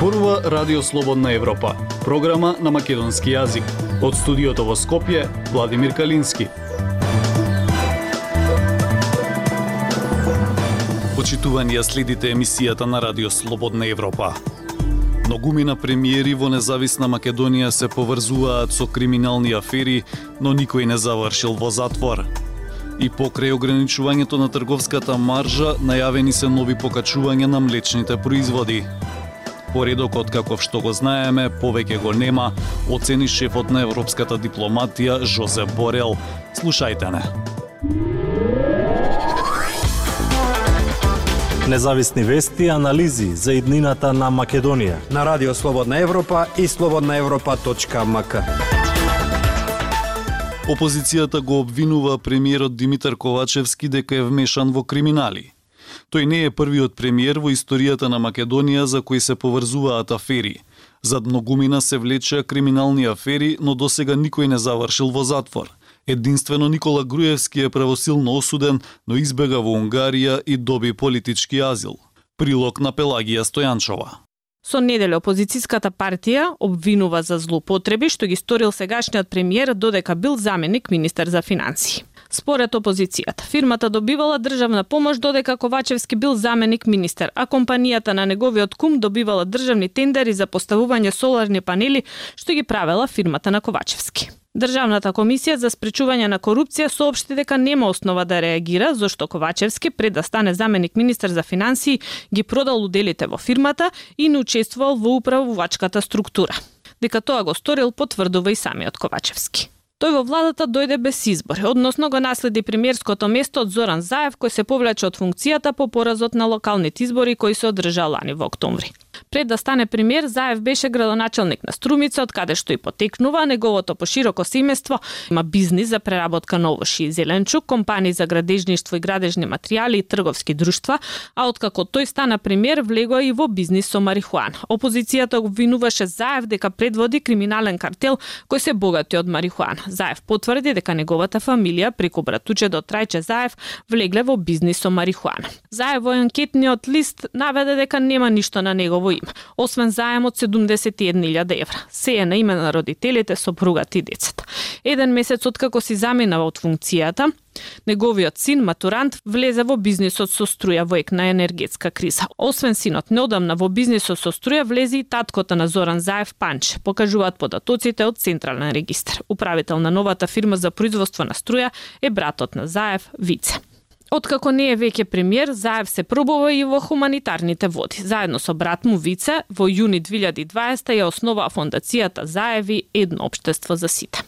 зборува 0.00 0.40
Радио 0.44 0.82
Слободна 0.82 1.32
Европа, 1.32 1.76
програма 2.04 2.54
на 2.60 2.70
македонски 2.70 3.34
јазик. 3.34 3.66
Од 4.00 4.14
студиото 4.16 4.64
во 4.64 4.72
Скопје, 4.72 5.26
Владимир 5.52 5.92
Калински. 5.92 6.46
Почитувани 11.18 11.76
ја 11.76 11.84
следите 11.84 12.32
емисијата 12.32 12.88
на 12.88 13.02
Радио 13.04 13.28
Слободна 13.28 13.90
Европа. 13.92 14.32
Многумина 15.28 15.76
премиери 15.76 16.32
во 16.32 16.48
независна 16.48 17.04
Македонија 17.04 17.68
се 17.68 17.92
поврзуваат 17.92 18.72
со 18.72 18.88
криминални 18.88 19.52
афери, 19.52 20.04
но 20.40 20.56
никој 20.56 20.88
не 20.88 20.96
завршил 20.96 21.60
во 21.60 21.68
затвор. 21.68 22.24
И 22.96 23.12
покрај 23.12 23.52
ограничувањето 23.52 24.40
на 24.40 24.48
трговската 24.48 25.18
маржа, 25.18 25.76
најавени 25.76 26.32
се 26.32 26.48
нови 26.48 26.72
покачувања 26.72 27.52
на 27.52 27.60
млечните 27.60 28.16
производи. 28.16 28.84
Поредокот 29.72 30.30
каков 30.30 30.62
што 30.62 30.80
го 30.80 30.92
знаеме, 30.92 31.48
повеќе 31.50 32.00
го 32.02 32.12
нема, 32.12 32.52
оцени 32.90 33.28
шефот 33.28 33.70
на 33.70 33.84
европската 33.86 34.38
дипломатија 34.38 35.22
Жозеп 35.24 35.70
Борел. 35.76 36.16
Слушајте 36.58 37.10
не. 37.14 37.22
Независни 41.70 42.24
вести 42.24 42.64
и 42.64 42.68
анализи 42.68 43.36
за 43.36 43.52
иднината 43.54 44.12
на 44.12 44.26
Македонија. 44.30 44.96
На 45.10 45.22
Радио 45.24 45.54
Слободна 45.54 45.98
Европа 45.98 46.46
и 46.58 46.66
слободнаевропа.мк. 46.68 48.42
Опозицијата 50.70 51.40
го 51.40 51.60
обвинува 51.60 52.18
премиерот 52.18 52.76
Димитар 52.76 53.16
Ковачевски 53.16 53.88
дека 53.88 54.16
е 54.16 54.22
вмешан 54.22 54.72
во 54.72 54.82
криминали. 54.82 55.52
Тој 56.12 56.24
не 56.26 56.44
е 56.44 56.50
првиот 56.50 56.94
премиер 56.94 57.38
во 57.38 57.50
историјата 57.50 58.08
на 58.08 58.18
Македонија 58.18 58.84
за 58.84 59.02
кој 59.02 59.18
се 59.18 59.34
поврзуваат 59.34 60.10
афери. 60.10 60.60
Зад 61.02 61.26
многумина 61.26 61.80
се 61.80 61.98
влечеа 61.98 62.42
криминални 62.42 63.04
афери, 63.04 63.56
но 63.60 63.74
досега 63.74 64.14
никој 64.14 64.46
не 64.46 64.58
завршил 64.58 65.10
во 65.10 65.24
затвор. 65.24 65.70
Единствено 66.06 66.68
Никола 66.68 67.04
Груевски 67.04 67.60
е 67.60 67.70
правосилно 67.70 68.36
осуден, 68.36 68.80
но 69.06 69.16
избега 69.16 69.60
во 69.60 69.76
Унгарија 69.78 70.40
и 70.46 70.56
доби 70.56 70.92
политички 70.92 71.60
азил. 71.60 71.98
Прилог 72.36 72.80
на 72.80 72.92
Пелагија 72.92 73.44
Стојанчова. 73.44 74.30
Со 74.60 74.80
неделе 74.80 75.16
опозицијската 75.16 75.88
партија 75.90 76.50
обвинува 76.60 77.22
за 77.24 77.38
злоупотреби 77.40 78.10
што 78.12 78.28
ги 78.28 78.36
сторил 78.36 78.72
сегашниот 78.72 79.30
премиер 79.32 79.72
додека 79.74 80.14
бил 80.14 80.36
заменик 80.36 80.90
министер 80.90 81.28
за 81.28 81.42
финансии. 81.42 82.04
Според 82.32 82.74
опозицијата, 82.74 83.42
фирмата 83.42 83.90
добивала 83.90 84.38
државна 84.38 84.84
помош 84.84 85.18
додека 85.18 85.56
Ковачевски 85.56 86.16
бил 86.16 86.34
заменик 86.34 86.86
министер, 86.86 87.32
а 87.34 87.46
компанијата 87.46 88.12
на 88.14 88.26
неговиот 88.26 88.74
кум 88.74 89.00
добивала 89.00 89.44
државни 89.44 89.88
тендери 89.88 90.32
за 90.32 90.46
поставување 90.46 91.10
соларни 91.10 91.60
панели 91.60 92.04
што 92.36 92.54
ги 92.54 92.62
правела 92.62 93.06
фирмата 93.06 93.50
на 93.50 93.60
Ковачевски. 93.60 94.30
Државната 94.54 95.10
комисија 95.14 95.56
за 95.58 95.72
спречување 95.74 96.28
на 96.30 96.38
корупција 96.38 96.86
соопшти 96.88 97.34
дека 97.34 97.58
нема 97.58 97.90
основа 97.90 98.24
да 98.24 98.40
реагира 98.42 98.94
зашто 98.94 99.26
Ковачевски 99.26 99.90
пред 99.90 100.12
да 100.12 100.22
стане 100.22 100.54
заменик 100.54 100.96
министер 100.96 101.30
за 101.30 101.42
финансии 101.42 102.00
ги 102.34 102.42
продал 102.42 102.84
уделите 102.84 103.26
во 103.26 103.38
фирмата 103.38 103.90
и 104.18 104.28
не 104.28 104.38
учествувал 104.38 104.96
во 104.96 105.16
управувачката 105.16 106.02
структура. 106.02 106.54
Дека 107.02 107.20
тоа 107.20 107.42
го 107.42 107.54
сторил 107.54 107.90
потврдува 107.90 108.52
и 108.52 108.54
самиот 108.54 108.98
Ковачевски. 108.98 109.70
Тој 110.00 110.14
во 110.14 110.20
владата 110.24 110.64
дојде 110.64 110.96
без 110.96 111.18
избор, 111.28 111.58
односно 111.68 112.08
го 112.08 112.20
наследи 112.24 112.62
премиерското 112.64 113.28
место 113.28 113.66
од 113.66 113.72
Зоран 113.74 114.00
Заев 114.00 114.38
кој 114.40 114.54
се 114.54 114.64
повлече 114.64 115.10
од 115.10 115.18
функцијата 115.20 115.74
по 115.76 115.90
поразот 115.92 116.32
на 116.34 116.46
локалните 116.48 117.04
избори 117.04 117.36
кои 117.36 117.54
се 117.54 117.68
одржаа 117.68 118.08
лани 118.16 118.32
во 118.32 118.48
октомври. 118.48 118.94
Пред 119.30 119.48
да 119.48 119.58
стане 119.58 119.86
премиер, 119.86 120.26
Заев 120.26 120.60
беше 120.60 120.88
градоначелник 120.88 121.62
на 121.66 121.72
Струмица, 121.72 122.22
од 122.22 122.32
каде 122.32 122.54
што 122.54 122.72
и 122.72 122.76
потекнува, 122.76 123.46
неговото 123.46 123.94
пошироко 123.94 124.42
семејство 124.42 125.00
има 125.30 125.42
бизнис 125.42 125.88
за 125.88 126.00
преработка 126.00 126.58
на 126.58 126.72
овоши 126.72 127.04
и 127.04 127.12
зеленчук, 127.12 127.66
компании 127.66 128.12
за 128.12 128.26
градежништво 128.26 128.96
и 128.96 129.00
градежни 129.00 129.46
материјали 129.46 130.00
и 130.00 130.02
трговски 130.02 130.54
друштва, 130.54 130.98
а 131.34 131.48
откако 131.48 131.84
тој 131.84 132.04
стана 132.04 132.38
премиер, 132.38 132.82
влегува 132.82 133.22
и 133.24 133.32
во 133.32 133.48
бизнис 133.48 133.86
со 133.86 134.00
марихуана. 134.00 134.56
Опозицијата 134.68 135.38
обвинуваше 135.38 136.06
Заев 136.06 136.46
дека 136.46 136.70
предводи 136.70 137.20
криминален 137.20 137.78
картел 137.78 138.18
кој 138.48 138.58
се 138.58 138.72
богати 138.72 139.16
од 139.18 139.28
марихуана. 139.28 139.82
Заев 139.86 140.22
потврди 140.22 140.74
дека 140.74 140.94
неговата 140.94 141.40
фамилија 141.40 141.90
преку 141.90 142.22
братучедот 142.22 142.86
Трајче 142.90 143.22
Заев 143.22 143.56
влегле 143.90 144.22
во 144.22 144.36
бизнис 144.36 144.78
со 144.78 144.90
марихуана. 144.90 145.48
Заев 145.70 146.02
во 146.02 146.14
анкетниот 146.18 146.88
лист 146.88 147.26
наведе 147.34 147.76
дека 147.76 148.00
нема 148.00 148.30
ништо 148.30 148.62
на 148.62 148.74
негово 148.74 149.09
им, 149.10 149.26
освен 149.56 149.90
заем 149.90 150.24
од 150.24 150.36
71.000 150.36 151.62
евра. 151.62 151.84
Се 151.90 152.16
е 152.16 152.26
на 152.26 152.36
име 152.36 152.54
на 152.54 152.72
родителите, 152.72 153.36
сопругата 153.36 153.98
и 153.98 154.02
децата. 154.02 154.44
Еден 154.84 155.12
месец 155.12 155.46
откако 155.46 155.80
си 155.80 155.96
заминава 155.96 156.44
од 156.44 156.58
функцијата, 156.58 157.32
Неговиот 157.86 158.38
син, 158.38 158.62
матурант, 158.64 159.16
влезе 159.24 159.64
во 159.66 159.76
бизнисот 159.76 160.30
со 160.30 160.46
струја 160.48 160.84
во 160.88 161.00
ек 161.00 161.12
на 161.12 161.30
енергетска 161.32 161.90
криза. 161.90 162.28
Освен 162.38 162.76
синот, 162.78 163.10
неодамна 163.10 163.56
во 163.58 163.68
бизнисот 163.68 164.20
со 164.20 164.32
струја 164.34 164.64
влезе 164.64 165.02
и 165.02 165.04
таткото 165.04 165.58
на 165.58 165.66
Зоран 165.68 166.00
Заев 166.00 166.34
Панч, 166.34 166.76
покажуваат 166.84 167.38
податоците 167.38 168.06
од 168.06 168.18
Централен 168.18 168.70
регистр. 168.76 169.22
Управител 169.28 169.78
на 169.78 169.90
новата 169.90 170.26
фирма 170.26 170.56
за 170.56 170.70
производство 170.70 171.24
на 171.24 171.34
струја 171.34 171.70
е 172.02 172.10
братот 172.10 172.54
на 172.54 172.66
Заев, 172.66 173.10
Вице. 173.18 173.60
Откако 174.10 174.50
не 174.50 174.72
е 174.72 174.76
веќе 174.76 175.04
премиер, 175.06 175.52
Заев 175.54 175.88
се 175.90 176.02
пробува 176.02 176.50
и 176.52 176.64
во 176.66 176.80
хуманитарните 176.82 177.68
води. 177.70 178.02
Заедно 178.02 178.40
со 178.42 178.54
брат 178.54 178.84
му 178.84 178.96
Вице, 178.98 179.44
во 179.48 179.68
јуни 179.70 180.00
2020 180.02 180.90
ја 180.98 181.06
основа 181.06 181.46
фондацијата 181.46 182.24
Заеви 182.26 182.82
едно 182.94 183.30
општество 183.30 183.76
за 183.76 183.88
сите. 183.88 184.24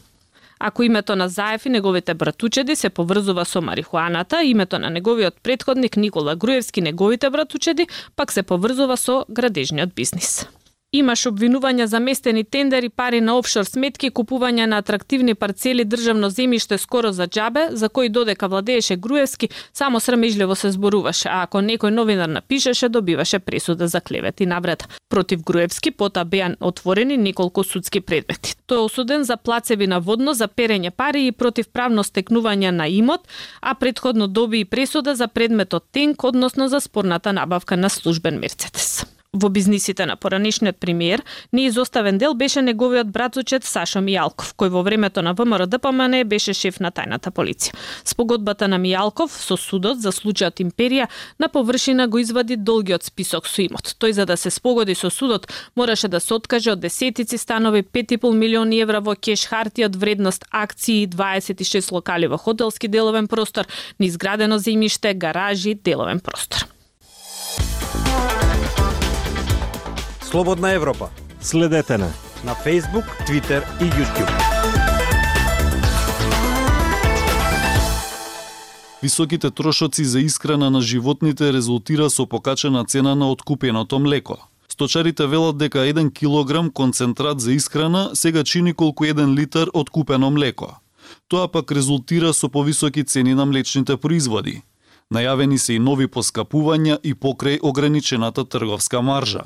Ако 0.61 0.83
името 0.83 1.17
на 1.17 1.29
Заев 1.29 1.67
и 1.67 1.69
неговите 1.69 2.15
братучеди 2.15 2.77
се 2.77 2.91
поврзува 2.91 3.45
со 3.45 3.61
марихуаната, 3.61 4.45
името 4.45 4.79
на 4.79 4.91
неговиот 4.91 5.35
предходник 5.43 5.97
Никола 5.97 6.37
Груевски 6.37 6.81
неговите 6.81 7.31
братучеди 7.31 7.89
пак 8.17 8.33
се 8.33 8.43
поврзува 8.43 8.97
со 8.97 9.25
градежниот 9.29 9.95
бизнис. 9.95 10.47
Имаш 10.93 11.23
обвинувања 11.27 11.87
за 11.89 12.01
местени 12.05 12.45
тендери, 12.45 12.89
пари 12.89 13.21
на 13.25 13.39
офшор 13.41 13.65
сметки, 13.65 14.11
купување 14.13 14.67
на 14.69 14.77
атрактивни 14.83 15.33
парцели 15.35 15.87
државно 15.89 16.29
земјиште 16.29 16.77
скоро 16.77 17.13
за 17.17 17.25
џабе, 17.25 17.63
за 17.73 17.89
кои 17.89 18.11
додека 18.13 18.49
владееше 18.49 18.97
Груевски, 18.97 19.49
само 19.73 20.01
срамежливо 20.01 20.55
се 20.55 20.71
зборуваше, 20.71 21.31
а 21.33 21.47
ако 21.47 21.63
некој 21.65 21.97
новинар 21.97 22.29
напишеше, 22.29 22.91
добиваше 22.93 23.39
пресуда 23.39 23.89
за 23.89 24.01
клевет 24.01 24.41
и 24.41 24.47
навред. 24.47 24.85
Против 25.09 25.41
Груевски 25.43 25.91
пота 25.91 26.25
беа 26.25 26.51
отворени 26.61 27.17
неколку 27.17 27.65
судски 27.65 28.01
предмети. 28.01 28.53
Тој 28.69 28.85
е 28.85 28.85
осуден 28.85 29.25
за 29.25 29.37
плацеви 29.37 29.87
на 29.87 30.01
водно, 30.01 30.35
за 30.35 30.49
перење 30.49 30.91
пари 30.91 31.25
и 31.27 31.33
против 31.33 31.73
правно 31.73 32.05
стекнување 32.05 32.71
на 32.71 32.89
имот, 32.89 33.25
а 33.63 33.75
предходно 33.75 34.29
доби 34.29 34.61
и 34.61 34.69
пресуда 34.69 35.17
за 35.17 35.29
предметот 35.29 35.89
Тенк, 35.93 36.25
односно 36.25 36.69
за 36.69 36.81
спорната 36.81 37.33
набавка 37.33 37.77
на 37.77 37.89
службен 37.89 38.39
Мерцедес. 38.39 39.07
Во 39.35 39.49
бизнисите 39.49 40.05
на 40.07 40.17
поранишниот 40.17 40.77
премиер, 40.77 41.23
неизоставен 41.53 42.19
дел 42.19 42.35
беше 42.35 42.63
неговиот 42.63 43.09
братучет 43.09 43.65
Сашо 43.65 44.03
Мијалков, 44.05 44.51
кој 44.61 44.69
во 44.69 44.83
времето 44.85 45.23
на 45.25 45.33
ВМРО 45.33 45.65
ДПМН 45.73 46.29
беше 46.29 46.53
шеф 46.53 46.81
на 46.85 46.91
тајната 46.93 47.33
полиција. 47.33 47.73
Спогодбата 48.05 48.69
на 48.69 48.77
Мијалков 48.77 49.33
со 49.33 49.57
судот 49.57 50.03
за 50.05 50.13
случајот 50.13 50.61
Империја 50.61 51.07
на 51.41 51.49
површина 51.49 52.09
го 52.13 52.21
извади 52.21 52.59
долгиот 52.61 53.09
список 53.09 53.49
со 53.49 53.63
имот. 53.65 53.95
Тој 53.97 54.13
за 54.21 54.27
да 54.29 54.37
се 54.37 54.51
спогоди 54.51 54.95
со 54.95 55.09
судот 55.09 55.49
мораше 55.77 56.13
да 56.13 56.21
се 56.21 56.35
откаже 56.35 56.77
од 56.77 56.85
десетици 56.85 57.39
станови, 57.39 57.83
5,5 57.89 58.37
милиони 58.37 58.83
евра 58.85 59.01
во 59.01 59.17
кеш 59.17 59.47
хартија 59.49 59.89
од 59.89 59.97
вредност 59.97 60.45
акции, 60.53 61.09
26 61.09 61.89
локали 61.91 62.29
во 62.29 62.37
хотелски 62.37 62.85
деловен 62.85 63.33
простор, 63.33 63.65
неизградено 63.99 64.61
земјиште, 64.61 65.17
гаражи, 65.17 65.73
деловен 65.73 66.21
простор. 66.21 66.69
Слободна 70.33 70.73
Европа. 70.73 71.09
Следете 71.41 71.99
на 71.99 72.11
на 72.45 72.55
Facebook, 72.55 73.05
Twitter 73.29 73.63
и 73.81 73.85
YouTube. 73.85 74.33
Високите 79.03 79.51
трошоци 79.51 80.05
за 80.05 80.21
исхрана 80.21 80.71
на 80.71 80.81
животните 80.81 81.53
резултира 81.53 82.11
со 82.11 82.27
покачена 82.27 82.85
цена 82.85 83.15
на 83.15 83.31
откупеното 83.31 83.99
млеко. 83.99 84.37
Сточарите 84.69 85.27
велат 85.27 85.59
дека 85.59 85.79
1 85.79 86.15
килограм 86.15 86.71
концентрат 86.71 87.41
за 87.41 87.53
исхрана 87.53 88.11
сега 88.15 88.45
чини 88.45 88.75
колку 88.75 89.05
1 89.05 89.35
литар 89.35 89.69
откупено 89.73 90.31
млеко. 90.31 90.77
Тоа 91.29 91.49
пак 91.49 91.73
резултира 91.73 92.33
со 92.33 92.49
повисоки 92.49 93.05
цени 93.05 93.35
на 93.35 93.47
млечните 93.47 93.97
производи. 93.97 94.63
Најавени 95.15 95.57
се 95.57 95.75
и 95.75 95.79
нови 95.79 96.07
поскапувања 96.07 96.97
и 97.05 97.15
покрај 97.15 97.59
ограничената 97.63 98.45
трговска 98.45 99.03
маржа 99.03 99.45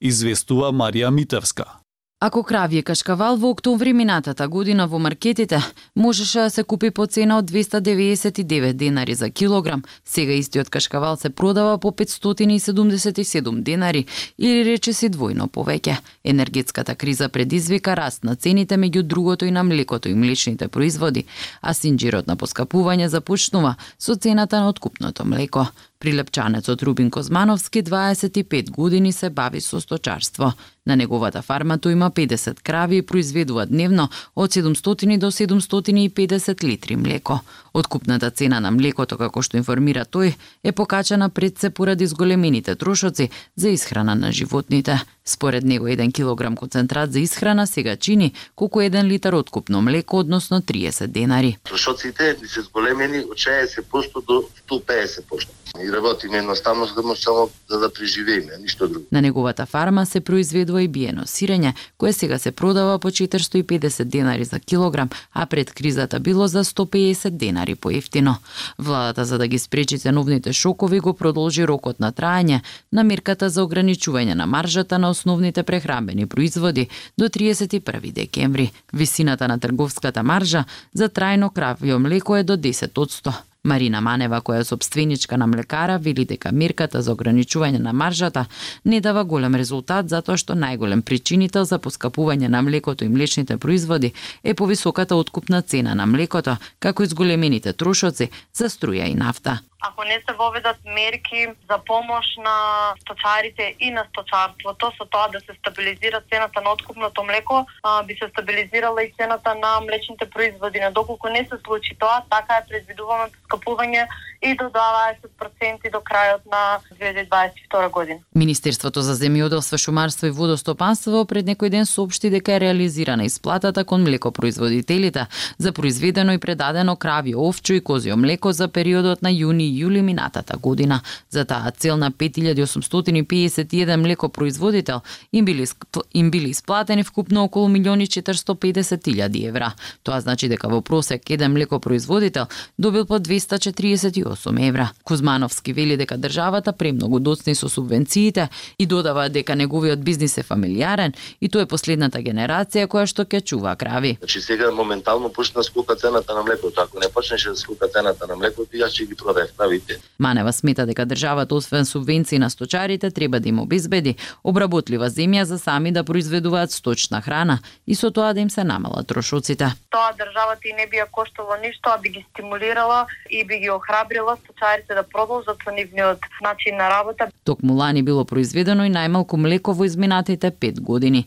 известува 0.00 0.72
Марија 0.72 1.10
Митевска. 1.10 1.80
Ако 2.20 2.42
кравје 2.44 2.82
кашкавал 2.84 3.38
во 3.40 3.48
октомври 3.54 3.94
минатата 3.96 4.44
година 4.48 4.84
во 4.86 4.98
маркетите 5.00 5.60
можеше 5.96 6.40
да 6.40 6.50
се 6.50 6.64
купи 6.64 6.90
по 6.90 7.06
цена 7.06 7.38
од 7.38 7.48
299 7.50 8.72
денари 8.72 9.14
за 9.14 9.30
килограм, 9.30 9.82
сега 10.04 10.32
истиот 10.32 10.68
кашкавал 10.68 11.16
се 11.16 11.30
продава 11.30 11.78
по 11.78 11.92
577 11.92 13.62
денари 13.62 14.04
или 14.38 14.64
рече 14.64 14.92
си 14.92 15.08
двојно 15.08 15.48
повеќе. 15.48 15.96
Енергетската 16.24 16.94
криза 16.94 17.28
предизвика 17.28 17.96
раст 17.96 18.24
на 18.24 18.36
цените 18.36 18.76
меѓу 18.76 19.02
другото 19.02 19.44
и 19.44 19.50
на 19.50 19.64
млекото 19.64 20.08
и 20.08 20.14
млечните 20.14 20.68
производи, 20.68 21.24
а 21.62 21.72
синџирот 21.72 22.26
на 22.26 22.36
поскапување 22.36 23.06
започнува 23.06 23.76
со 23.98 24.16
цената 24.16 24.60
на 24.60 24.68
откупното 24.68 25.24
млеко. 25.24 25.66
Прилепчанецот 26.00 26.82
Рубин 26.82 27.10
Козмановски 27.10 27.82
25 27.82 28.70
години 28.70 29.12
се 29.12 29.30
бави 29.30 29.60
со 29.60 29.80
сточарство. 29.80 30.52
На 30.86 30.96
неговата 30.96 31.42
фарма 31.44 31.76
тој 31.76 31.92
има 31.92 32.08
50 32.10 32.62
крави 32.64 32.96
и 32.96 33.02
произведува 33.02 33.66
дневно 33.66 34.08
од 34.34 34.50
700 34.50 35.18
до 35.18 35.28
750 35.30 36.64
литри 36.64 36.96
млеко. 36.96 37.40
Откупната 37.74 38.30
цена 38.30 38.60
на 38.60 38.70
млекото, 38.70 39.18
како 39.20 39.42
што 39.42 39.60
информира 39.60 40.06
тој, 40.08 40.32
е 40.64 40.72
покачена 40.72 41.28
пред 41.28 41.58
се 41.58 41.70
поради 41.70 42.06
зголемените 42.06 42.74
трошоци 42.74 43.28
за 43.56 43.68
исхрана 43.68 44.14
на 44.14 44.32
животните. 44.32 45.04
Според 45.24 45.64
него 45.64 45.86
1 45.86 46.14
килограм 46.14 46.56
концентрат 46.56 47.12
за 47.12 47.20
исхрана 47.20 47.66
сега 47.66 47.96
чини 47.96 48.32
колку 48.56 48.80
1 48.80 49.04
литар 49.04 49.32
откупно 49.32 49.82
млеко, 49.82 50.18
односно 50.18 50.60
30 50.60 51.06
денари. 51.06 51.58
Трошоците 51.64 52.36
се 52.46 52.60
зголемени 52.62 53.18
од 53.18 53.36
60% 53.36 54.24
до 54.26 54.44
150%. 54.70 55.59
И 55.78 55.92
работиме 55.92 56.38
едноставно 56.38 56.86
да 56.86 57.16
само 57.16 57.50
за 57.70 57.78
да 57.78 57.92
преживееме, 57.92 58.52
ништо 58.60 58.88
друго. 58.88 59.06
На 59.12 59.22
неговата 59.22 59.66
фарма 59.66 60.06
се 60.06 60.20
произведува 60.20 60.82
и 60.82 60.88
биено 60.88 61.22
сирење, 61.22 61.74
кое 61.98 62.12
сега 62.12 62.38
се 62.38 62.50
продава 62.50 62.98
по 62.98 63.10
450 63.10 64.04
денари 64.04 64.44
за 64.44 64.60
килограм, 64.60 65.08
а 65.32 65.46
пред 65.46 65.72
кризата 65.72 66.20
било 66.20 66.46
за 66.46 66.64
150 66.64 67.30
денари 67.30 67.74
поевтино. 67.74 68.36
Владата 68.78 69.24
за 69.24 69.38
да 69.38 69.46
ги 69.46 69.58
спречи 69.58 69.98
ценовните 69.98 70.52
шокови 70.52 71.00
го 71.00 71.14
продолжи 71.14 71.66
рокот 71.66 72.00
на 72.00 72.12
траење 72.12 72.60
на 72.92 73.04
мерката 73.04 73.50
за 73.50 73.62
ограничување 73.62 74.34
на 74.34 74.46
маржата 74.46 74.98
на 74.98 75.10
основните 75.10 75.62
прехранбени 75.62 76.26
производи 76.26 76.88
до 77.18 77.28
31 77.28 78.12
декември. 78.12 78.72
Висината 78.92 79.48
на 79.48 79.60
трговската 79.60 80.22
маржа 80.22 80.64
за 80.94 81.08
трајно 81.08 81.52
кравјо 81.52 81.98
млеко 81.98 82.36
е 82.36 82.42
до 82.42 82.56
10 82.56 83.40
Марина 83.64 84.00
Манева, 84.00 84.40
која 84.40 84.60
е 84.60 84.64
собственичка 84.64 85.36
на 85.38 85.46
млекара, 85.46 85.98
вели 85.98 86.24
дека 86.24 86.52
мерката 86.52 87.02
за 87.02 87.12
ограничување 87.12 87.78
на 87.78 87.92
маржата 87.92 88.46
не 88.84 89.00
дава 89.00 89.24
голем 89.24 89.54
резултат 89.54 90.08
затоа 90.08 90.40
што 90.40 90.56
најголем 90.56 91.02
причинител 91.02 91.64
за 91.64 91.78
поскапување 91.78 92.48
на 92.48 92.62
млекото 92.62 93.04
и 93.04 93.08
млечните 93.08 93.58
производи 93.58 94.12
е 94.42 94.54
повисоката 94.54 95.16
откупна 95.16 95.62
цена 95.62 95.94
на 95.94 96.06
млекото, 96.06 96.56
како 96.78 97.02
и 97.02 97.06
зголемените 97.06 97.72
трошоци 97.72 98.30
за 98.54 98.68
струја 98.68 99.12
и 99.12 99.14
нафта 99.14 99.60
ако 99.80 100.04
не 100.04 100.22
се 100.28 100.32
воведат 100.38 100.76
мерки 100.84 101.46
за 101.70 101.78
помош 101.86 102.26
на 102.38 102.56
сточарите 103.00 103.74
и 103.80 103.90
на 103.90 104.04
сточарството 104.10 104.92
со 104.96 105.04
тоа 105.04 105.28
да 105.32 105.40
се 105.40 105.52
стабилизира 105.58 106.22
цената 106.32 106.60
на 106.60 106.72
откупното 106.72 107.24
млеко, 107.24 107.66
а, 107.82 108.02
би 108.02 108.14
се 108.14 108.28
стабилизирала 108.28 109.02
и 109.02 109.12
цената 109.18 109.54
на 109.54 109.80
млечните 109.80 110.30
производи. 110.30 110.80
Но 110.80 110.92
доколку 110.92 111.28
не 111.28 111.44
се 111.44 111.56
случи 111.64 111.96
тоа, 111.98 112.22
така 112.30 112.54
е 112.54 112.68
предвидувано 112.68 113.28
скапување 113.44 114.06
и 114.42 114.54
до 114.56 114.70
20% 114.72 115.90
до 115.92 116.00
крајот 116.00 116.44
на 116.48 116.80
2022 116.96 117.90
година. 117.90 118.20
Министерството 118.34 119.02
за 119.02 119.14
земјоделство, 119.14 119.76
шумарство 119.76 120.26
и 120.26 120.30
водостопанство 120.30 121.24
пред 121.24 121.46
некој 121.46 121.68
ден 121.68 121.86
соопшти 121.86 122.30
дека 122.30 122.56
е 122.56 122.60
реализирана 122.60 123.24
исплатата 123.24 123.84
кон 123.84 124.02
млекопроизводителите 124.02 125.26
за 125.58 125.72
произведено 125.72 126.32
и 126.32 126.38
предадено 126.38 126.96
крави, 126.96 127.34
овчо 127.36 127.72
и 127.72 127.84
козио 127.84 128.16
млеко 128.16 128.52
за 128.52 128.68
периодот 128.68 129.22
на 129.22 129.28
јуни 129.28 129.69
јули 129.70 130.02
минатата 130.02 130.56
година. 130.56 131.00
За 131.30 131.44
таа 131.44 131.70
цел 131.70 131.96
на 131.96 132.10
5851 132.10 133.96
млекопроизводител 133.96 135.00
им 135.32 135.44
били 135.44 135.66
им 136.14 136.30
били 136.30 136.50
исплатени 136.50 137.04
вкупно 137.04 137.44
околу 137.44 137.68
милиони 137.68 138.06
450 138.06 139.48
евра. 139.48 139.72
Тоа 140.02 140.20
значи 140.20 140.48
дека 140.48 140.68
во 140.68 140.80
просек 140.82 141.30
еден 141.30 141.52
млекопроизводител 141.52 142.46
добил 142.78 143.06
по 143.06 143.18
248 143.18 144.68
евра. 144.68 144.90
Кузмановски 145.04 145.72
вели 145.72 145.96
дека 145.96 146.18
државата 146.18 146.72
премногу 146.72 147.20
доцни 147.20 147.54
со 147.54 147.68
субвенциите 147.68 148.48
и 148.78 148.86
додава 148.86 149.28
дека 149.28 149.56
неговиот 149.56 150.04
бизнис 150.04 150.38
е 150.38 150.42
фамилиарен 150.42 151.12
и 151.40 151.48
тоа 151.48 151.62
е 151.62 151.66
последната 151.66 152.18
генерација 152.18 152.86
која 152.86 153.06
што 153.06 153.24
ќе 153.24 153.44
чува 153.44 153.76
крави. 153.76 154.16
Значи 154.20 154.40
сега 154.40 154.70
моментално 154.70 155.32
почна 155.32 155.60
да 155.60 155.64
скока 155.64 155.96
цената 155.96 156.34
на 156.34 156.42
млекото. 156.42 156.80
Ако 156.80 156.98
не 157.00 157.08
почнеше 157.08 157.50
да 157.50 157.56
скока 157.56 157.88
цената 157.88 158.26
на 158.26 158.36
млекото, 158.36 158.76
јас 158.76 158.94
ќе 158.96 159.08
ги 159.08 159.14
продаев 159.14 159.52
правите. 159.60 159.98
Манева 160.18 160.52
смета 160.52 160.86
дека 160.86 161.06
државата 161.06 161.54
освен 161.54 161.84
субвенции 161.84 162.38
на 162.38 162.50
сточарите 162.50 163.10
треба 163.10 163.40
да 163.40 163.48
им 163.48 163.58
обезбеди 163.60 164.16
обработлива 164.44 165.10
земја 165.10 165.42
за 165.42 165.58
сами 165.58 165.92
да 165.92 166.04
произведуваат 166.04 166.70
сточна 166.70 167.20
храна 167.20 167.58
и 167.86 167.94
со 167.94 168.10
тоа 168.10 168.32
да 168.34 168.40
им 168.40 168.50
се 168.50 168.64
намалат 168.64 169.06
трошоците. 169.06 169.72
Тоа 169.90 170.12
државата 170.16 170.68
и 170.68 170.72
не 170.72 170.86
би 170.86 170.96
ја 170.96 171.06
коштало 171.10 171.56
ништо, 171.62 171.90
а 171.92 171.98
би 171.98 172.08
ги 172.08 172.26
стимулирала 172.30 173.06
и 173.30 173.44
би 173.44 173.58
ги 173.58 173.70
охрабрила 173.70 174.36
сточарите 174.44 174.94
да 174.94 175.02
продолжат 175.02 175.58
со 175.64 175.70
нивниот 175.70 176.18
начин 176.42 176.76
на 176.76 176.90
работа. 176.90 177.28
Токму 177.44 177.74
лани 177.74 178.02
било 178.02 178.24
произведено 178.24 178.84
и 178.84 178.90
најмалку 178.90 179.36
млеко 179.36 179.72
во 179.72 179.84
изминатите 179.84 180.50
5 180.50 180.80
години. 180.80 181.26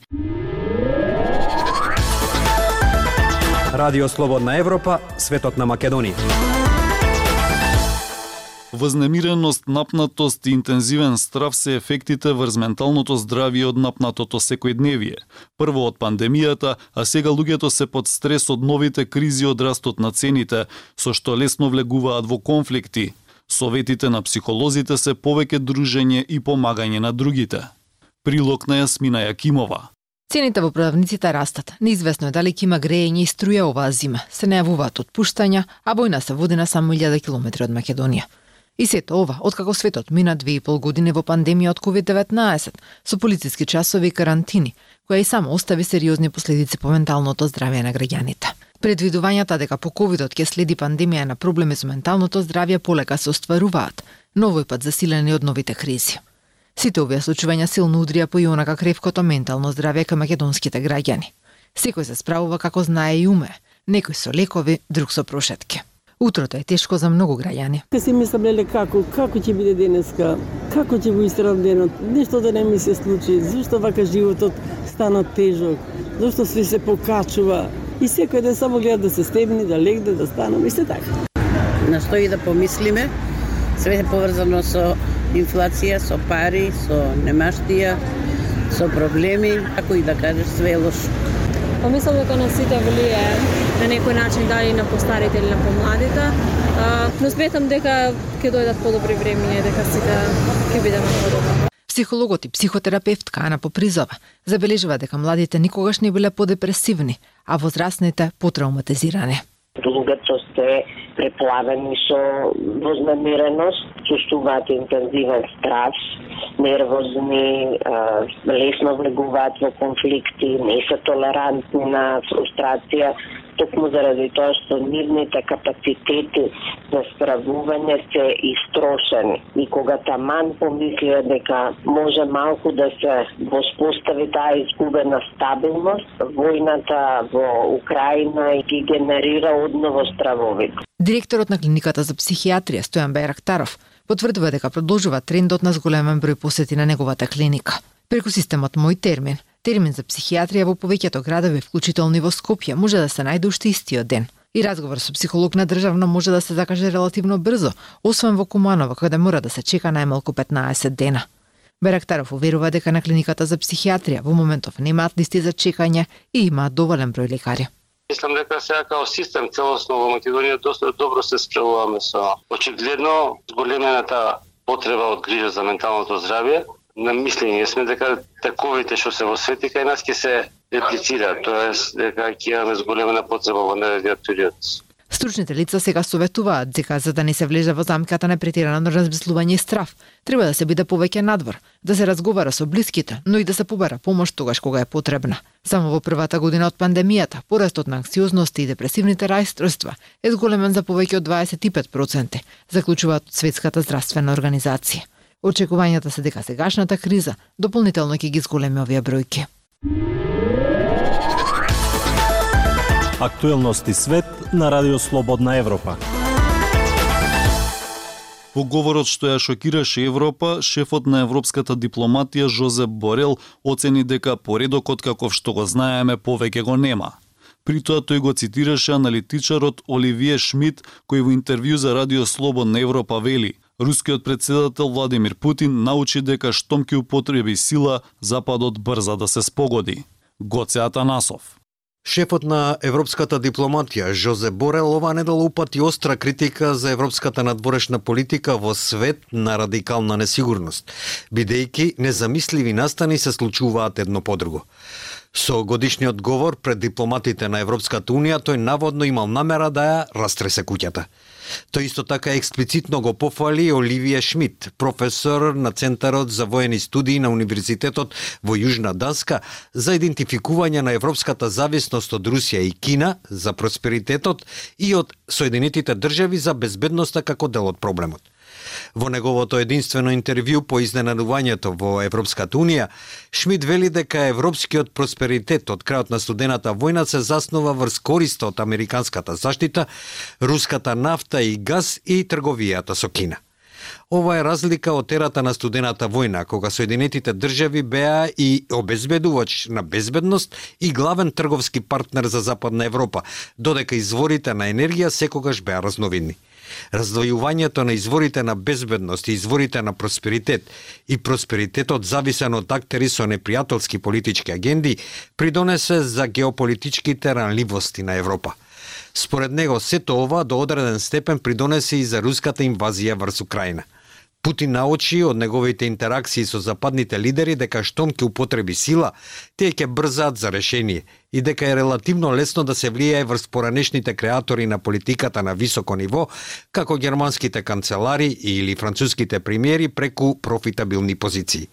Радио 3.74 4.08
Слободна 4.08 4.58
Европа, 4.58 5.00
светот 5.18 5.58
на 5.58 5.66
Македонија. 5.66 6.63
Вознемиреност, 8.74 9.68
напнатост 9.68 10.46
и 10.46 10.50
интензивен 10.50 11.18
страв 11.18 11.56
се 11.56 11.76
ефектите 11.76 12.34
врз 12.34 12.56
менталното 12.58 13.20
здравје 13.22 13.68
од 13.70 13.78
напнатото 13.78 14.42
секојдневие. 14.42 15.20
Прво 15.62 15.86
од 15.92 16.00
пандемијата, 16.02 16.74
а 16.94 17.06
сега 17.06 17.30
луѓето 17.30 17.70
се 17.70 17.86
под 17.86 18.10
стрес 18.10 18.50
од 18.50 18.66
новите 18.66 19.06
кризи 19.06 19.46
од 19.46 19.62
растот 19.62 20.02
на 20.02 20.12
цените, 20.12 20.66
со 20.98 21.14
што 21.14 21.38
лесно 21.38 21.70
влегуваат 21.70 22.26
во 22.26 22.42
конфликти. 22.42 23.14
Советите 23.46 24.10
на 24.10 24.26
психолозите 24.26 24.98
се 24.98 25.14
повеќе 25.14 25.62
дружење 25.62 26.26
и 26.28 26.40
помагање 26.40 27.00
на 27.00 27.14
другите. 27.14 27.70
Прилог 28.26 28.68
на 28.68 28.82
Јасмина 28.82 29.22
Јакимова. 29.30 29.94
Цените 30.34 30.62
во 30.66 30.72
продавниците 30.72 31.30
растат. 31.30 31.76
Неизвестно 31.80 32.34
е 32.34 32.34
дали 32.34 32.50
ќе 32.50 32.66
има 32.66 32.80
грејење 32.82 33.22
и 33.22 33.30
струја 33.30 33.70
оваа 33.70 33.92
зима. 33.92 34.26
Се 34.34 34.50
најавуваат 34.50 35.06
отпуштања, 35.06 35.68
а 35.86 35.94
војна 35.94 36.26
се 36.26 36.34
води 36.34 36.56
на 36.56 36.66
само 36.66 36.94
1000 36.98 37.22
километри 37.22 37.70
од 37.70 37.70
Македонија. 37.70 38.26
И 38.78 38.88
сето 38.88 39.22
ова, 39.22 39.38
откако 39.42 39.74
светот 39.74 40.12
мина 40.12 40.36
две 40.36 40.56
и 40.56 40.60
пол 40.60 40.80
години 40.80 41.12
во 41.14 41.22
пандемија 41.22 41.76
од 41.76 41.80
COVID-19, 41.80 42.74
со 43.06 43.18
полициски 43.22 43.66
часови 43.66 44.10
и 44.10 44.12
карантини, 44.12 44.74
која 45.10 45.22
и 45.22 45.24
само 45.24 45.54
остави 45.54 45.84
сериозни 45.84 46.30
последици 46.30 46.78
по 46.78 46.90
менталното 46.90 47.48
здравје 47.48 47.84
на 47.84 47.94
граѓаните. 47.94 48.50
Предвидувањата 48.82 49.60
дека 49.62 49.78
по 49.78 49.92
ковидот 49.92 50.34
ќе 50.34 50.46
следи 50.46 50.76
пандемија 50.76 51.26
на 51.26 51.36
проблеми 51.36 51.76
со 51.76 51.88
менталното 51.88 52.42
здравје 52.42 52.80
полека 52.80 53.18
се 53.18 53.30
остваруваат, 53.30 54.04
но 54.36 54.50
овој 54.50 54.66
пат 54.66 54.84
засилени 54.84 55.34
од 55.34 55.44
новите 55.44 55.78
кризи. 55.78 56.18
Сите 56.76 57.02
овие 57.02 57.22
случувања 57.22 57.70
силно 57.70 58.02
удрија 58.02 58.26
по 58.26 58.42
јонака 58.42 58.76
кревкото 58.76 59.24
ментално 59.24 59.70
здравје 59.70 60.10
кај 60.10 60.18
македонските 60.18 60.82
граѓани. 60.82 61.30
Секој 61.78 62.10
се 62.10 62.16
справува 62.16 62.58
како 62.58 62.84
знае 62.84 63.22
и 63.22 63.28
уме, 63.28 63.54
некој 63.88 64.18
со 64.18 64.34
лекови, 64.34 64.80
друг 64.90 65.12
со 65.12 65.24
прошетки. 65.24 65.84
Утрото 66.20 66.58
е 66.58 66.64
тешко 66.64 66.98
за 66.98 67.10
многу 67.10 67.36
граѓани. 67.40 67.82
Ке 67.92 68.00
си 68.00 68.14
мислам 68.14 68.46
леле 68.46 68.66
како, 68.70 69.04
како 69.16 69.40
ќе 69.40 69.54
биде 69.58 69.74
денеска, 69.76 70.36
како 70.74 71.00
ќе 71.02 71.14
го 71.16 71.26
истрам 71.26 71.64
денот, 71.64 71.92
нешто 72.14 72.42
да 72.42 72.52
не 72.54 72.64
ми 72.64 72.80
се 72.80 72.96
случи, 72.96 73.40
зашто 73.42 73.80
вака 73.80 74.06
животот 74.06 74.54
стана 74.88 75.24
тежок, 75.36 75.78
зашто 76.20 76.46
све 76.46 76.64
се 76.64 76.80
покачува 76.80 77.66
и 78.02 78.08
секој 78.08 78.42
ден 78.46 78.56
само 78.56 78.80
гледа 78.80 79.08
да 79.08 79.10
се 79.10 79.24
стебни, 79.24 79.66
да 79.66 79.80
легне, 79.80 80.14
да 80.14 80.28
станам 80.28 80.66
и 80.66 80.72
се 80.72 80.86
така. 80.86 81.26
На 81.90 82.00
што 82.00 82.22
и 82.22 82.30
да 82.30 82.38
помислиме, 82.38 83.10
све 83.78 84.00
е 84.04 84.08
поврзано 84.08 84.64
со 84.64 84.94
инфлација, 85.34 85.98
со 86.00 86.20
пари, 86.30 86.70
со 86.86 87.04
немаштија, 87.26 87.98
со 88.72 88.90
проблеми, 88.94 89.58
како 89.76 89.98
и 89.98 90.06
да 90.06 90.16
кажеш, 90.16 90.48
све 90.58 90.78
е 90.78 90.84
лошо. 90.86 91.33
Па 91.84 91.90
Помислам 91.90 92.16
дека 92.16 92.36
на 92.40 92.46
сите 92.48 92.78
влијае 92.80 93.32
на 93.82 93.88
некој 93.92 94.14
начин 94.16 94.46
дали 94.48 94.72
на 94.72 94.86
постарите 94.88 95.42
или 95.42 95.50
на 95.52 95.58
помладите, 95.60 96.30
но 97.20 97.32
сметам 97.34 97.68
дека 97.68 98.14
ќе 98.40 98.52
дојдат 98.56 98.80
подобри 98.86 99.18
времиња 99.20 99.60
дека 99.66 99.84
сите 99.90 100.16
ќе 100.72 100.80
бидеме 100.86 101.12
подобри. 101.26 101.68
Психологот 101.92 102.46
и 102.48 102.52
психотерапевтка 102.56 103.44
Ана 103.44 103.58
Попризова 103.58 104.16
забележува 104.46 104.98
дека 104.98 105.18
младите 105.18 105.60
никогаш 105.60 106.00
не 106.00 106.12
биле 106.12 106.32
подепресивни, 106.32 107.20
а 107.46 107.58
возрастните 107.58 108.32
потравматизирани 108.40 109.42
луѓето 109.82 110.36
се 110.56 110.86
преплавени 111.18 111.96
со 112.06 112.20
вознамереност, 112.84 113.88
чувствуваат 114.06 114.70
интензивен 114.70 115.44
страс, 115.58 115.98
нервозни, 116.60 117.80
лесно 118.46 118.96
влегуваат 118.98 119.58
во 119.62 119.72
конфликти, 119.80 120.52
не 120.62 120.78
се 120.90 120.98
толерантни 121.10 121.90
на 121.90 122.22
фрустрација, 122.30 123.16
токму 123.58 123.90
заради 123.94 124.30
тоа 124.36 124.54
што 124.60 124.80
нивните 124.84 125.42
капацитети 125.50 126.46
за 126.92 127.04
справување 127.14 127.98
се 128.14 128.26
истрошени. 128.52 129.40
И 129.56 129.68
кога 129.76 129.98
таман 130.08 130.54
помислија 130.62 131.22
дека 131.28 131.62
може 131.86 132.26
малку 132.26 132.72
да 132.72 132.90
се 133.02 133.16
воспостави 133.54 134.30
таа 134.32 134.58
изгубена 134.64 135.22
стабилност, 135.34 136.10
војната 136.38 137.30
во 137.34 137.48
Украина 137.78 138.52
ги 138.70 138.84
генерира 138.88 139.56
одново 139.66 140.06
стравовите. 140.14 140.86
Директорот 141.00 141.50
на 141.50 141.58
клиниката 141.58 142.04
за 142.04 142.14
психијатрија 142.14 142.86
Стојан 142.88 143.14
Берактаров 143.14 143.78
потврдува 144.08 144.52
дека 144.52 144.70
продолжува 144.70 145.22
трендот 145.22 145.64
на 145.64 145.74
зголемен 145.74 146.22
број 146.22 146.36
посети 146.40 146.76
на 146.76 146.86
неговата 146.86 147.28
клиника. 147.28 147.80
Преку 148.10 148.30
системот 148.30 148.78
Мој 148.78 149.00
термин, 149.02 149.38
термин 149.64 149.94
за 149.96 150.04
психијатрија 150.04 150.68
во 150.68 150.76
повеќето 150.76 151.24
градови, 151.24 151.62
вклучително 151.64 152.20
и 152.20 152.24
во 152.24 152.32
Скопје, 152.32 152.76
може 152.76 153.00
да 153.00 153.10
се 153.10 153.24
најде 153.24 153.48
уште 153.48 153.70
истиот 153.70 154.08
ден. 154.08 154.28
И 154.54 154.62
разговор 154.62 155.00
со 155.00 155.14
психолог 155.14 155.56
на 155.56 155.66
државно 155.66 156.08
може 156.08 156.32
да 156.32 156.42
се 156.42 156.54
закаже 156.54 156.92
релативно 156.92 157.40
брзо, 157.40 157.72
освен 158.04 158.36
во 158.36 158.46
Куманово, 158.46 158.96
каде 158.96 159.18
мора 159.18 159.42
да 159.42 159.50
се 159.50 159.64
чека 159.64 159.90
најмалку 159.90 160.36
15 160.36 160.90
дена. 160.90 161.26
Берактаров 161.82 162.32
уверува 162.32 162.70
дека 162.72 162.92
на 162.92 163.02
клиниката 163.02 163.46
за 163.46 163.58
психијатрија 163.58 164.22
во 164.22 164.34
моментов 164.34 164.80
немаат 164.80 165.18
листи 165.18 165.42
за 165.42 165.54
чекање 165.54 166.06
и 166.34 166.46
имаат 166.48 166.76
доволен 166.76 167.14
број 167.14 167.32
лекари. 167.32 167.68
Мислам 168.12 168.36
дека 168.36 168.62
сега 168.62 168.84
као 168.84 169.06
систем 169.08 169.50
целосно 169.52 169.96
во 169.96 170.12
Македонија 170.14 170.60
доста 170.62 170.92
добро 170.92 171.24
се 171.24 171.40
справуваме 171.40 172.00
со 172.02 172.36
очигледно 172.50 173.40
зголемената 173.50 174.40
потреба 174.66 175.16
од 175.16 175.24
грижа 175.26 175.50
за 175.50 175.64
менталното 175.64 176.20
здравје 176.20 176.64
на 176.96 177.14
мислење 177.18 177.66
сме 177.66 177.86
дека 177.90 178.18
таковите 178.44 178.98
што 179.00 179.12
се 179.12 179.26
во 179.26 179.38
свети 179.38 179.72
кај 179.74 179.88
нас 179.90 180.06
ќе 180.06 180.14
се 180.14 180.34
реплицираат, 180.74 181.44
тоест 181.46 181.98
дека 181.98 182.32
ќе 182.38 182.58
имаме 182.58 182.76
зголемена 182.78 183.24
потреба 183.28 183.66
во 183.70 183.76
наредниот 183.76 184.26
период. 184.28 184.74
Стручните 185.14 185.56
лица 185.56 185.80
сега 185.80 186.04
советуваат 186.04 186.70
дека 186.70 187.00
за 187.00 187.14
да 187.14 187.24
не 187.24 187.34
се 187.34 187.46
влезе 187.46 187.74
во 187.74 187.84
замката 187.84 188.28
на 188.28 188.38
претирано 188.38 188.90
размислување 188.90 189.54
и 189.54 189.58
страф, 189.62 189.94
треба 190.26 190.46
да 190.50 190.54
се 190.58 190.66
биде 190.66 190.86
повеќе 190.90 191.22
надвор, 191.22 191.60
да 191.84 191.96
се 191.96 192.08
разговара 192.08 192.52
со 192.52 192.66
блиските, 192.66 193.22
но 193.26 193.38
и 193.38 193.44
да 193.44 193.54
се 193.54 193.64
побара 193.64 194.00
помош 194.02 194.32
тогаш 194.32 194.60
кога 194.60 194.82
е 194.82 194.86
потребна. 194.86 195.38
Само 195.64 195.94
во 195.94 196.00
првата 196.00 196.40
година 196.40 196.68
од 196.68 196.78
пандемијата, 196.82 197.46
порастот 197.48 197.88
на 197.88 198.02
анксиозност 198.02 198.60
и 198.60 198.66
депресивните 198.66 199.30
рајстройства 199.30 199.94
е 200.24 200.32
зголемен 200.32 200.74
за 200.74 200.82
повеќе 200.82 201.22
од 201.22 201.30
25%, 201.30 202.42
заклучуваат 202.70 203.30
Светската 203.30 203.82
здравствена 203.82 204.34
организација. 204.34 205.13
Очекувањата 205.44 206.10
се 206.10 206.22
дека 206.24 206.40
сегашната 206.44 206.96
криза 206.98 207.36
дополнително 207.60 208.16
ќе 208.16 208.30
ги 208.32 208.40
зголеми 208.40 208.80
овие 208.80 209.02
бројки. 209.04 209.44
Актуелности 213.20 213.94
свет 213.94 214.26
на 214.54 214.72
Радио 214.72 215.00
Слободна 215.00 215.58
Европа. 215.58 215.98
Во 218.56 218.64
говорот 218.64 219.10
што 219.10 219.34
ја 219.34 219.40
шокираше 219.40 220.06
Европа, 220.06 220.62
шефот 220.62 221.10
на 221.12 221.26
европската 221.26 221.76
дипломатија 221.76 222.48
Жозеп 222.48 222.90
Борел 222.90 223.36
оцени 223.64 224.04
дека 224.04 224.38
поредокот 224.38 225.02
каков 225.02 225.34
што 225.34 225.54
го 225.54 225.66
знаеме 225.66 226.16
повеќе 226.16 226.64
го 226.64 226.78
нема. 226.78 227.12
При 227.64 227.82
тоа 227.82 228.00
тој 228.00 228.20
го 228.20 228.34
цитираше 228.34 228.94
аналитичарот 228.96 229.82
Оливие 229.88 230.38
Шмидт, 230.38 230.84
кој 231.10 231.22
во 231.28 231.36
интервју 231.36 231.76
за 231.76 231.96
Радио 231.96 232.26
Слободна 232.26 232.80
Европа 232.80 233.20
вели 233.20 233.56
Рускиот 233.82 234.24
председател 234.24 234.90
Владимир 234.90 235.36
Путин 235.36 235.84
научи 235.84 236.22
дека 236.22 236.52
штом 236.54 236.86
ќе 236.86 237.02
употреби 237.02 237.56
сила, 237.58 238.02
Западот 238.22 238.78
брза 238.80 239.16
да 239.18 239.28
се 239.28 239.42
спогоди. 239.42 240.04
Гоце 240.40 240.80
Атанасов. 240.80 241.58
Шефот 242.06 242.44
на 242.44 242.78
европската 242.84 243.40
дипломатија 243.40 244.12
Жозе 244.14 244.52
Борел 244.52 244.92
ова 244.94 245.14
недела 245.14 245.44
упати 245.44 245.82
остра 245.82 246.18
критика 246.18 246.76
за 246.76 246.92
европската 246.92 247.44
надворешна 247.44 248.00
политика 248.00 248.58
во 248.58 248.76
свет 248.76 249.24
на 249.32 249.58
радикална 249.58 250.18
несигурност, 250.18 250.92
бидејќи 251.34 251.96
незамисливи 251.98 252.74
настани 252.74 253.18
се 253.18 253.32
случуваат 253.32 254.00
едно 254.00 254.22
по 254.22 254.38
друго. 254.38 254.66
Со 255.36 255.64
годишниот 255.64 256.22
говор 256.22 256.56
пред 256.62 256.80
дипломатите 256.80 257.48
на 257.50 257.58
Европската 257.66 258.14
Унија 258.14 258.38
тој 258.38 258.60
наводно 258.62 259.04
имал 259.10 259.26
намера 259.28 259.72
да 259.74 259.84
ја 259.86 260.02
растресе 260.14 260.62
куќата. 260.62 261.08
Тој 261.74 261.88
исто 261.90 262.04
така 262.06 262.36
експлицитно 262.38 263.00
го 263.02 263.16
пофали 263.18 263.66
Оливија 263.74 264.22
Шмидт, 264.22 264.70
професор 264.78 265.56
на 265.56 265.72
Центарот 265.72 266.30
за 266.32 266.46
воени 266.46 266.80
студии 266.80 267.20
на 267.20 267.32
Универзитетот 267.34 268.14
во 268.44 268.54
Јужна 268.56 268.94
Данска, 268.94 269.42
за 269.74 269.98
идентификување 269.98 270.86
на 270.86 270.94
европската 270.94 271.50
зависност 271.50 272.14
од 272.14 272.30
Русија 272.30 272.62
и 272.62 272.72
Кина 272.72 273.16
за 273.30 273.54
просперитетот 273.54 274.46
и 274.78 274.94
од 274.94 275.18
Соединетите 275.28 275.96
држави 275.96 276.38
за 276.38 276.54
безбедноста 276.54 277.26
како 277.26 277.48
дел 277.48 277.74
од 277.74 277.82
проблемот. 277.82 278.22
Во 278.96 279.10
неговото 279.10 279.60
единствено 279.60 280.12
интервју 280.12 280.62
по 280.62 280.80
изненадувањето 280.80 281.74
во 281.78 282.02
Европската 282.02 282.58
Унија, 282.58 282.90
Шмид 283.32 283.64
вели 283.64 283.90
дека 283.90 284.28
европскиот 284.34 284.92
просперитет 284.94 285.70
од 285.70 285.84
крајот 285.84 286.10
на 286.10 286.20
студената 286.20 286.74
војна 286.74 287.06
се 287.06 287.22
заснова 287.22 287.74
врз 287.74 288.00
користа 288.00 288.48
од 288.52 288.60
американската 288.60 289.36
заштита, 289.36 289.88
руската 290.42 290.96
нафта 290.96 291.42
и 291.42 291.58
газ 291.58 292.00
и 292.06 292.24
трговијата 292.24 292.96
со 292.96 293.10
Кина. 293.10 293.42
Ова 294.12 294.38
е 294.38 294.44
разлика 294.44 294.94
од 294.94 295.12
ерата 295.12 295.42
на 295.44 295.54
студената 295.54 296.08
војна, 296.10 296.46
кога 296.46 296.70
Соединетите 296.70 297.34
држави 297.34 297.84
беа 297.84 298.30
и 298.38 298.66
обезбедувач 298.72 299.68
на 299.70 299.84
безбедност 299.84 300.56
и 300.80 300.92
главен 300.94 301.32
трговски 301.32 301.82
партнер 301.82 302.26
за 302.26 302.42
Западна 302.42 302.86
Европа, 302.86 303.22
додека 303.58 303.96
изворите 303.96 304.54
на 304.54 304.70
енергија 304.72 305.10
секогаш 305.10 305.62
беа 305.62 305.82
разновидни. 305.84 306.38
Раздвојувањето 306.94 307.84
на 307.84 307.94
изворите 307.94 308.44
на 308.44 308.56
безбедност 308.56 309.28
и 309.28 309.34
изворите 309.34 309.82
на 309.82 309.94
просперитет 309.94 310.70
и 311.08 311.18
просперитетот 311.18 312.06
зависен 312.06 312.54
од 312.54 312.72
актери 312.72 313.10
со 313.10 313.28
непријателски 313.28 313.98
политички 313.98 314.52
агенди 314.52 314.98
придонесе 315.38 316.02
за 316.02 316.28
геополитичките 316.28 317.36
ранливости 317.36 318.04
на 318.04 318.14
Европа. 318.14 318.54
Според 319.14 319.52
него, 319.52 319.80
сето 319.80 320.24
ова 320.24 320.44
до 320.44 320.62
одреден 320.62 321.00
степен 321.00 321.40
придонесе 321.40 321.98
и 321.98 322.06
за 322.06 322.22
руската 322.22 322.64
инвазија 322.64 323.18
врз 323.20 323.42
Украина. 323.42 323.84
Путин 324.44 324.72
научи 324.72 325.24
од 325.24 325.38
неговите 325.38 325.86
интеракции 325.86 326.46
со 326.46 326.60
западните 326.60 327.20
лидери 327.20 327.56
дека 327.56 327.84
штом 327.84 328.12
ќе 328.12 328.26
употреби 328.28 328.76
сила, 328.76 329.14
тие 329.56 329.72
ќе 329.72 329.88
брзаат 329.88 330.38
за 330.38 330.52
решение 330.52 331.06
и 331.34 331.42
дека 331.42 331.68
е 331.68 331.76
релативно 331.76 332.36
лесно 332.36 332.64
да 332.64 332.76
се 332.76 332.92
влијае 332.94 333.26
врз 333.26 333.48
поранешните 333.48 334.14
креатори 334.14 334.68
на 334.68 334.78
политиката 334.80 335.44
на 335.44 335.56
високо 335.56 335.96
ниво, 335.96 336.28
како 336.72 336.98
германските 336.98 337.62
канцелари 337.62 338.28
или 338.28 338.76
француските 338.76 339.40
премиери 339.40 339.88
преку 339.90 340.36
профитабилни 340.42 341.16
позиции. 341.16 341.68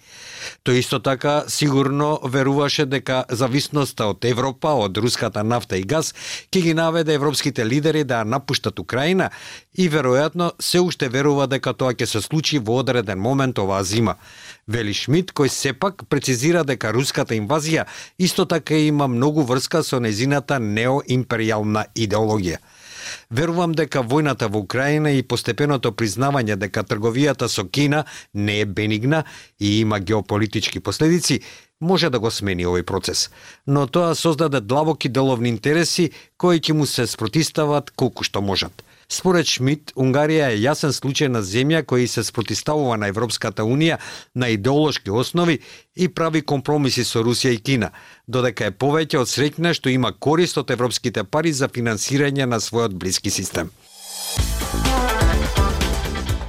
Тој 0.64 0.81
исто 0.81 0.99
така 0.99 1.45
сигурно 1.49 2.19
веруваше 2.25 2.87
дека 2.87 3.25
зависноста 3.29 4.09
од 4.11 4.25
Европа, 4.25 4.73
од 4.81 4.97
руската 4.97 5.45
нафта 5.45 5.76
и 5.76 5.85
газ, 5.85 6.14
ќе 6.50 6.62
ги 6.64 6.75
наведе 6.75 7.14
европските 7.14 7.67
лидери 7.67 8.05
да 8.05 8.25
напуштат 8.25 8.79
Украина 8.79 9.31
и 9.76 9.90
веројатно 9.90 10.52
се 10.59 10.81
уште 10.81 11.09
верува 11.09 11.47
дека 11.47 11.75
тоа 11.76 11.93
ќе 11.93 12.07
се 12.07 12.21
случи 12.25 12.59
во 12.59 12.81
одреден 12.81 13.21
момент 13.21 13.59
оваа 13.59 13.85
зима. 13.85 14.17
Вели 14.71 14.95
Шмидт, 14.95 15.33
кој 15.35 15.49
сепак 15.50 16.05
прецизира 16.09 16.64
дека 16.64 16.93
руската 16.95 17.35
инвазија 17.35 17.87
исто 18.19 18.47
така 18.47 18.75
има 18.79 19.09
многу 19.09 19.43
врска 19.50 19.83
со 19.83 19.99
незината 20.00 20.61
неоимперијална 20.62 21.88
идеологија. 21.95 22.61
Верувам 23.30 23.73
дека 23.75 24.02
војната 24.07 24.49
во 24.50 24.62
Украина 24.62 25.11
и 25.11 25.23
постепеното 25.23 25.92
признавање 25.92 26.57
дека 26.57 26.85
трговијата 26.87 27.49
со 27.49 27.64
Кина 27.66 28.04
не 28.35 28.61
е 28.61 28.66
бенигна 28.66 29.25
и 29.59 29.80
има 29.80 30.00
геополитички 30.00 30.80
последици, 30.80 31.40
може 31.80 32.11
да 32.11 32.21
го 32.21 32.30
смени 32.30 32.66
овој 32.66 32.83
процес. 32.83 33.30
Но 33.66 33.87
тоа 33.87 34.14
создаде 34.14 34.61
длабоки 34.61 35.09
деловни 35.09 35.49
интереси 35.49 36.11
кои 36.37 36.61
ќе 36.61 36.73
му 36.73 36.87
се 36.87 37.07
спротистават 37.07 37.90
колку 37.90 38.25
што 38.25 38.40
можат. 38.40 38.85
Според 39.11 39.49
Шмидт, 39.50 39.90
Унгарија 39.99 40.52
е 40.55 40.59
јасен 40.62 40.93
случај 40.95 41.33
на 41.35 41.40
земја 41.43 41.83
која 41.83 42.07
се 42.07 42.23
спротиставува 42.23 42.95
на 42.97 43.09
Европската 43.11 43.64
Унија 43.67 43.99
на 44.35 44.49
идеолошки 44.55 45.11
основи 45.11 45.59
и 45.97 46.07
прави 46.09 46.43
компромиси 46.43 47.05
со 47.05 47.25
Русија 47.26 47.50
и 47.57 47.59
Кина, 47.59 47.90
додека 48.29 48.71
е 48.71 48.76
повеќе 48.85 49.19
од 49.19 49.33
среќна 49.33 49.75
што 49.75 49.90
има 49.90 50.12
корист 50.12 50.62
од 50.62 50.71
европските 50.71 51.25
пари 51.25 51.52
за 51.52 51.69
финансирање 51.69 52.47
на 52.47 52.62
својот 52.62 52.95
блиски 52.95 53.35
систем. 53.35 53.75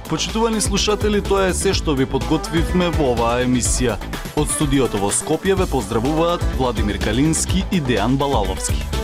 Почитувани 0.08 0.60
слушатели, 0.60 1.18
тоа 1.20 1.48
е 1.50 1.54
се 1.58 1.74
што 1.74 1.96
ви 1.98 2.06
подготвивме 2.06 2.92
во 2.94 3.10
оваа 3.16 3.42
емисија. 3.42 3.98
Од 4.38 4.54
студиото 4.54 5.02
во 5.02 5.10
Скопје 5.10 5.58
ве 5.58 5.66
поздравуваат 5.66 6.44
Владимир 6.58 7.02
Калински 7.02 7.64
и 7.72 7.82
Дејан 7.82 8.20
Балаловски. 8.20 9.01